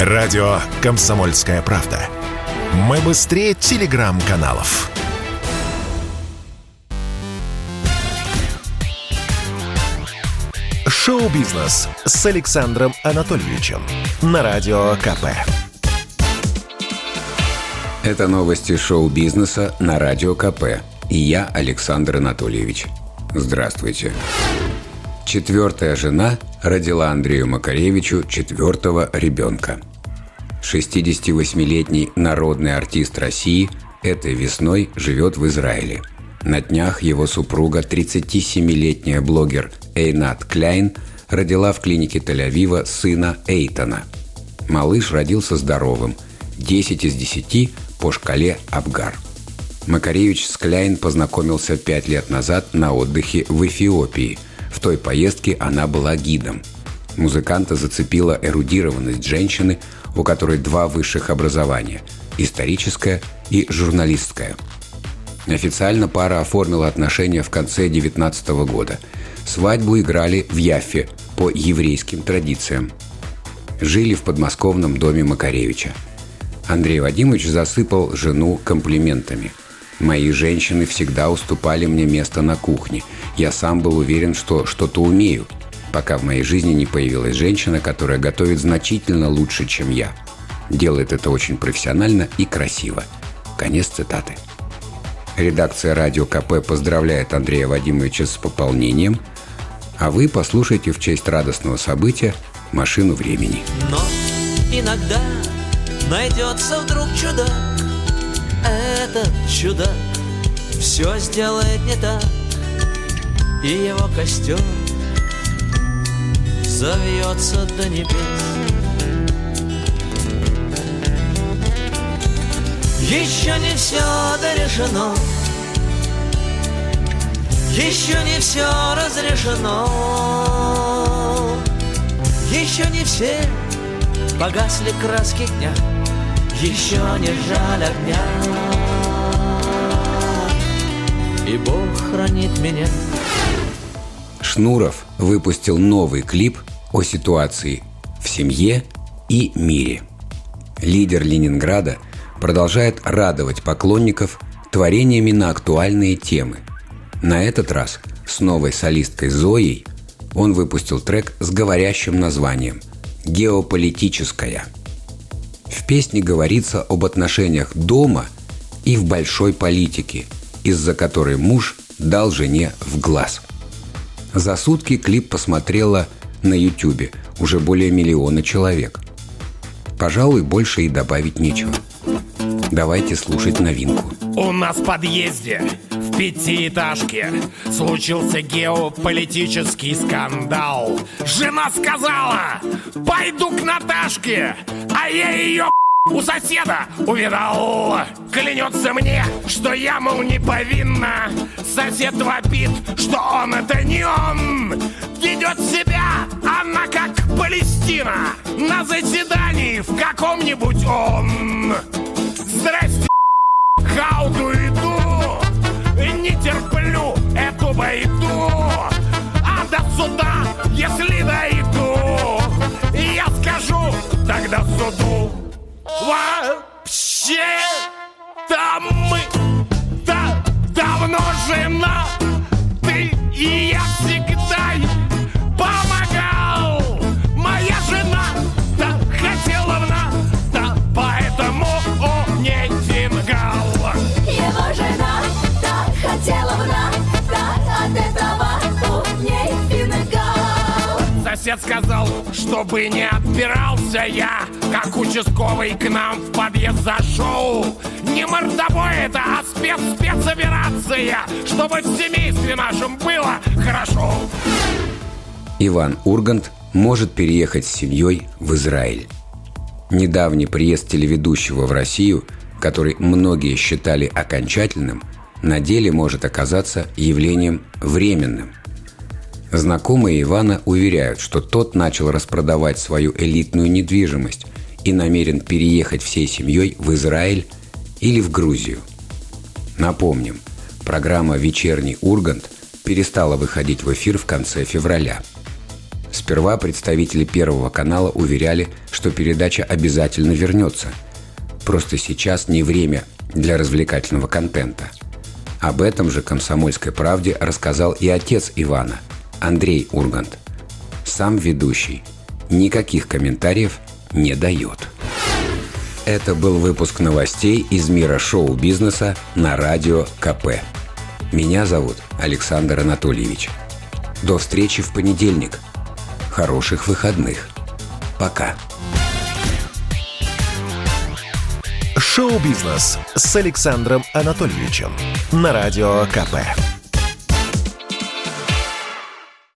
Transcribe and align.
Радио 0.00 0.58
«Комсомольская 0.82 1.62
правда». 1.62 1.98
Мы 2.74 2.98
быстрее 2.98 3.54
телеграм-каналов. 3.54 4.90
Шоу-бизнес 10.86 11.88
с 12.04 12.26
Александром 12.26 12.92
Анатольевичем 13.04 13.80
на 14.20 14.42
Радио 14.42 14.96
КП. 14.96 15.28
Это 18.02 18.28
новости 18.28 18.76
шоу-бизнеса 18.76 19.74
на 19.80 19.98
Радио 19.98 20.34
КП. 20.34 20.82
И 21.08 21.16
я, 21.16 21.46
Александр 21.54 22.16
Анатольевич. 22.16 22.86
Здравствуйте. 23.34 24.12
Четвертая 25.36 25.96
жена 25.96 26.38
родила 26.62 27.10
Андрею 27.10 27.46
Макаревичу 27.46 28.24
четвертого 28.26 29.10
ребенка. 29.12 29.82
68-летний 30.62 32.08
народный 32.16 32.74
артист 32.74 33.18
России 33.18 33.68
этой 34.02 34.32
весной 34.32 34.88
живет 34.96 35.36
в 35.36 35.46
Израиле. 35.46 36.00
На 36.42 36.62
днях 36.62 37.02
его 37.02 37.26
супруга, 37.26 37.80
37-летняя 37.80 39.20
блогер 39.20 39.70
Эйнат 39.94 40.46
Кляйн, 40.46 40.94
родила 41.28 41.74
в 41.74 41.80
клинике 41.80 42.18
Тель-Авива 42.18 42.86
сына 42.86 43.36
Эйтона. 43.46 44.04
Малыш 44.70 45.12
родился 45.12 45.58
здоровым, 45.58 46.14
10 46.56 47.04
из 47.04 47.12
10 47.14 47.74
по 48.00 48.10
шкале 48.10 48.56
Абгар. 48.70 49.14
Макаревич 49.86 50.46
с 50.46 50.56
Кляйн 50.56 50.96
познакомился 50.96 51.76
пять 51.76 52.08
лет 52.08 52.30
назад 52.30 52.72
на 52.72 52.94
отдыхе 52.94 53.44
в 53.50 53.66
Эфиопии– 53.66 54.38
в 54.76 54.80
той 54.80 54.98
поездке 54.98 55.56
она 55.58 55.86
была 55.86 56.16
гидом. 56.16 56.60
Музыканта 57.16 57.76
зацепила 57.76 58.38
эрудированность 58.42 59.24
женщины, 59.24 59.78
у 60.14 60.22
которой 60.22 60.58
два 60.58 60.86
высших 60.86 61.30
образования– 61.30 62.02
историческое 62.38 63.22
и 63.48 63.64
журналистское. 63.70 64.54
Официально 65.46 66.08
пара 66.08 66.42
оформила 66.42 66.88
отношения 66.88 67.42
в 67.42 67.48
конце 67.48 67.88
19 67.88 68.48
года. 68.68 68.98
Свадьбу 69.46 69.98
играли 69.98 70.46
в 70.50 70.56
Яффе 70.58 71.08
по 71.38 71.48
еврейским 71.48 72.20
традициям. 72.20 72.92
Жили 73.80 74.12
в 74.12 74.22
подмосковном 74.22 74.98
доме 74.98 75.24
Макаревича. 75.24 75.94
Андрей 76.68 77.00
Вадимович 77.00 77.46
засыпал 77.46 78.14
жену 78.14 78.60
комплиментами– 78.62 79.52
Мои 79.98 80.30
женщины 80.30 80.84
всегда 80.84 81.30
уступали 81.30 81.86
мне 81.86 82.04
место 82.04 82.42
на 82.42 82.56
кухне. 82.56 83.02
Я 83.36 83.50
сам 83.50 83.80
был 83.80 83.96
уверен, 83.98 84.34
что 84.34 84.66
что-то 84.66 85.02
умею, 85.02 85.46
пока 85.92 86.18
в 86.18 86.24
моей 86.24 86.42
жизни 86.42 86.74
не 86.74 86.86
появилась 86.86 87.34
женщина, 87.34 87.80
которая 87.80 88.18
готовит 88.18 88.58
значительно 88.58 89.28
лучше, 89.30 89.66
чем 89.66 89.90
я. 89.90 90.12
Делает 90.68 91.12
это 91.12 91.30
очень 91.30 91.56
профессионально 91.56 92.28
и 92.36 92.44
красиво. 92.44 93.04
Конец 93.56 93.86
цитаты. 93.86 94.34
Редакция 95.36 95.94
«Радио 95.94 96.26
КП» 96.26 96.66
поздравляет 96.66 97.34
Андрея 97.34 97.68
Вадимовича 97.68 98.26
с 98.26 98.36
пополнением, 98.36 99.20
а 99.98 100.10
вы 100.10 100.28
послушайте 100.28 100.92
в 100.92 100.98
честь 100.98 101.28
радостного 101.28 101.76
события 101.76 102.34
«Машину 102.72 103.14
времени». 103.14 103.62
Но 103.90 104.00
иногда 104.72 105.20
найдется 106.10 106.80
вдруг 106.80 107.06
чудак, 107.14 107.50
этот 108.64 109.30
чудак 109.48 109.94
все 110.80 111.18
сделает 111.18 111.80
не 111.84 111.96
так, 111.96 112.22
и 113.62 113.68
его 113.68 114.08
костер 114.14 114.60
завьется 116.64 117.66
до 117.76 117.88
небес. 117.88 118.10
Еще 123.00 123.58
не 123.58 123.74
все 123.76 124.02
дорешено, 124.40 125.14
еще 127.70 128.22
не 128.24 128.40
все 128.40 128.66
разрешено, 128.94 129.88
еще 132.50 132.90
не 132.90 133.04
все 133.04 133.38
погасли 134.38 134.92
краски 135.00 135.46
дня 135.58 135.72
еще 136.62 136.96
не 137.18 137.32
жаль 137.48 137.84
огня 137.84 138.22
И 141.46 141.56
Бог 141.58 142.10
хранит 142.10 142.58
меня 142.60 142.86
Шнуров 144.40 145.04
выпустил 145.18 145.76
новый 145.76 146.22
клип 146.22 146.58
о 146.92 147.02
ситуации 147.02 147.82
в 148.22 148.28
семье 148.28 148.84
и 149.28 149.52
мире. 149.54 150.02
Лидер 150.80 151.22
Ленинграда 151.24 151.98
продолжает 152.40 153.00
радовать 153.04 153.62
поклонников 153.62 154.40
творениями 154.70 155.32
на 155.32 155.50
актуальные 155.50 156.16
темы. 156.16 156.58
На 157.22 157.44
этот 157.44 157.70
раз 157.70 158.00
с 158.26 158.40
новой 158.40 158.72
солисткой 158.72 159.28
Зоей 159.28 159.84
он 160.34 160.54
выпустил 160.54 161.00
трек 161.00 161.34
с 161.38 161.50
говорящим 161.50 162.18
названием 162.18 162.80
«Геополитическая». 163.24 164.66
В 165.68 165.86
песне 165.86 166.20
говорится 166.20 166.82
об 166.82 167.04
отношениях 167.04 167.76
дома 167.76 168.26
и 168.84 168.96
в 168.96 169.04
большой 169.04 169.52
политике, 169.52 170.26
из-за 170.64 170.94
которой 170.94 171.36
муж 171.36 171.76
дал 171.98 172.30
жене 172.30 172.72
в 172.80 172.98
глаз. 172.98 173.42
За 174.34 174.56
сутки 174.56 174.96
клип 174.96 175.28
посмотрела 175.28 176.08
на 176.42 176.54
Ютубе 176.54 177.10
уже 177.38 177.58
более 177.58 177.90
миллиона 177.90 178.42
человек. 178.42 179.00
Пожалуй, 179.98 180.42
больше 180.42 180.82
и 180.82 180.88
добавить 180.88 181.38
нечего. 181.38 181.72
Давайте 182.70 183.16
слушать 183.16 183.60
новинку. 183.60 184.12
У 184.36 184.52
нас 184.52 184.76
в 184.76 184.84
подъезде 184.84 185.62
пятиэтажке 186.16 187.32
случился 187.70 188.40
геополитический 188.40 189.94
скандал. 189.94 190.98
Жена 191.24 191.70
сказала, 191.70 192.60
пойду 193.06 193.50
к 193.50 193.62
Наташке, 193.62 194.56
а 194.94 195.08
я 195.08 195.30
ее 195.30 195.70
у 196.10 196.22
соседа 196.22 196.86
увидал. 197.06 197.98
Клянется 198.32 198.94
мне, 198.94 199.24
что 199.46 199.72
я, 199.74 200.00
мол, 200.00 200.22
не 200.22 200.38
повинна. 200.38 201.30
Сосед 201.74 202.14
вопит, 202.14 202.70
что 202.96 203.18
он 203.18 203.54
это 203.54 203.82
не 203.82 204.04
он. 204.06 204.70
Ведет 205.20 205.58
себя 205.60 206.26
она 206.42 206.86
как 206.86 207.14
Палестина 207.36 208.34
на 208.58 208.84
заседании 208.84 209.80
в 209.80 209.96
каком-нибудь 209.96 210.84
он. 210.86 211.74
Здрасте, 212.36 212.85
Yes, 220.76 221.15
Сосед 251.46 251.62
сказал, 251.62 252.08
чтобы 252.32 252.88
не 252.88 253.06
отбирался 253.06 254.04
я, 254.04 254.48
как 254.72 254.96
участковый 254.96 255.76
к 255.76 255.88
нам 255.88 256.18
в 256.18 256.32
подъезд 256.32 256.82
зашел. 256.82 257.64
Не 258.02 258.26
мордобой 258.26 258.96
это, 259.04 259.20
а 259.24 259.44
спец-спецоперация, 259.44 261.18
чтобы 261.46 261.82
в 261.82 261.96
семействе 261.96 262.56
нашем 262.56 262.98
было 262.98 263.36
хорошо. 263.62 264.12
Иван 265.60 265.96
Ургант 266.04 266.50
может 266.72 267.12
переехать 267.12 267.64
с 267.64 267.72
семьей 267.72 268.26
в 268.40 268.54
Израиль. 268.54 269.06
Недавний 269.92 270.46
приезд 270.46 270.88
телеведущего 270.88 271.66
в 271.66 271.70
Россию, 271.70 272.24
который 272.60 272.96
многие 272.98 273.54
считали 273.54 274.10
окончательным, 274.12 275.00
на 275.42 275.60
деле 275.60 275.92
может 275.92 276.24
оказаться 276.24 276.88
явлением 276.96 277.62
временным. 277.80 278.50
Знакомые 279.56 280.20
Ивана 280.20 280.60
уверяют, 280.66 281.18
что 281.18 281.40
тот 281.40 281.74
начал 281.74 282.10
распродавать 282.10 282.78
свою 282.78 283.14
элитную 283.16 283.70
недвижимость 283.70 284.44
и 284.84 284.92
намерен 284.92 285.40
переехать 285.40 286.02
всей 286.02 286.26
семьей 286.26 286.76
в 286.78 286.92
Израиль 286.92 287.46
или 288.00 288.20
в 288.20 288.30
Грузию. 288.30 288.80
Напомним, 289.78 290.40
программа 290.84 291.38
«Вечерний 291.38 291.96
Ургант» 292.02 292.50
перестала 292.84 293.36
выходить 293.36 293.82
в 293.82 293.90
эфир 293.94 294.18
в 294.18 294.26
конце 294.26 294.64
февраля. 294.64 295.22
Сперва 296.12 296.58
представители 296.58 297.24
Первого 297.24 297.70
канала 297.70 298.10
уверяли, 298.10 298.68
что 298.90 299.10
передача 299.10 299.64
обязательно 299.64 300.32
вернется. 300.32 300.88
Просто 301.64 301.96
сейчас 301.96 302.48
не 302.48 302.62
время 302.62 303.04
для 303.32 303.56
развлекательного 303.56 304.26
контента. 304.26 304.90
Об 305.60 305.80
этом 305.80 306.10
же 306.10 306.20
«Комсомольской 306.20 306.92
правде» 306.92 307.34
рассказал 307.40 307.92
и 307.92 308.06
отец 308.08 308.52
Ивана, 308.54 309.00
Андрей 309.40 309.88
Ургант. 309.92 310.38
Сам 311.04 311.36
ведущий 311.36 312.02
никаких 312.50 313.08
комментариев 313.08 313.78
не 314.12 314.34
дает. 314.34 314.88
Это 316.04 316.34
был 316.34 316.58
выпуск 316.58 317.00
новостей 317.00 317.66
из 317.70 317.88
мира 317.88 318.18
шоу-бизнеса 318.18 319.16
на 319.34 319.56
радио 319.56 320.06
КП. 320.20 320.60
Меня 321.32 321.66
зовут 321.66 321.96
Александр 322.20 322.80
Анатольевич. 322.80 323.50
До 324.22 324.38
встречи 324.38 324.82
в 324.82 324.92
понедельник. 324.92 325.58
Хороших 326.30 326.86
выходных. 326.86 327.48
Пока. 328.18 328.54
Шоу-бизнес 331.96 332.98
с 333.14 333.36
Александром 333.36 334.04
Анатольевичем 334.14 334.92
на 335.32 335.52
Радио 335.52 336.06
КП. 336.06 336.75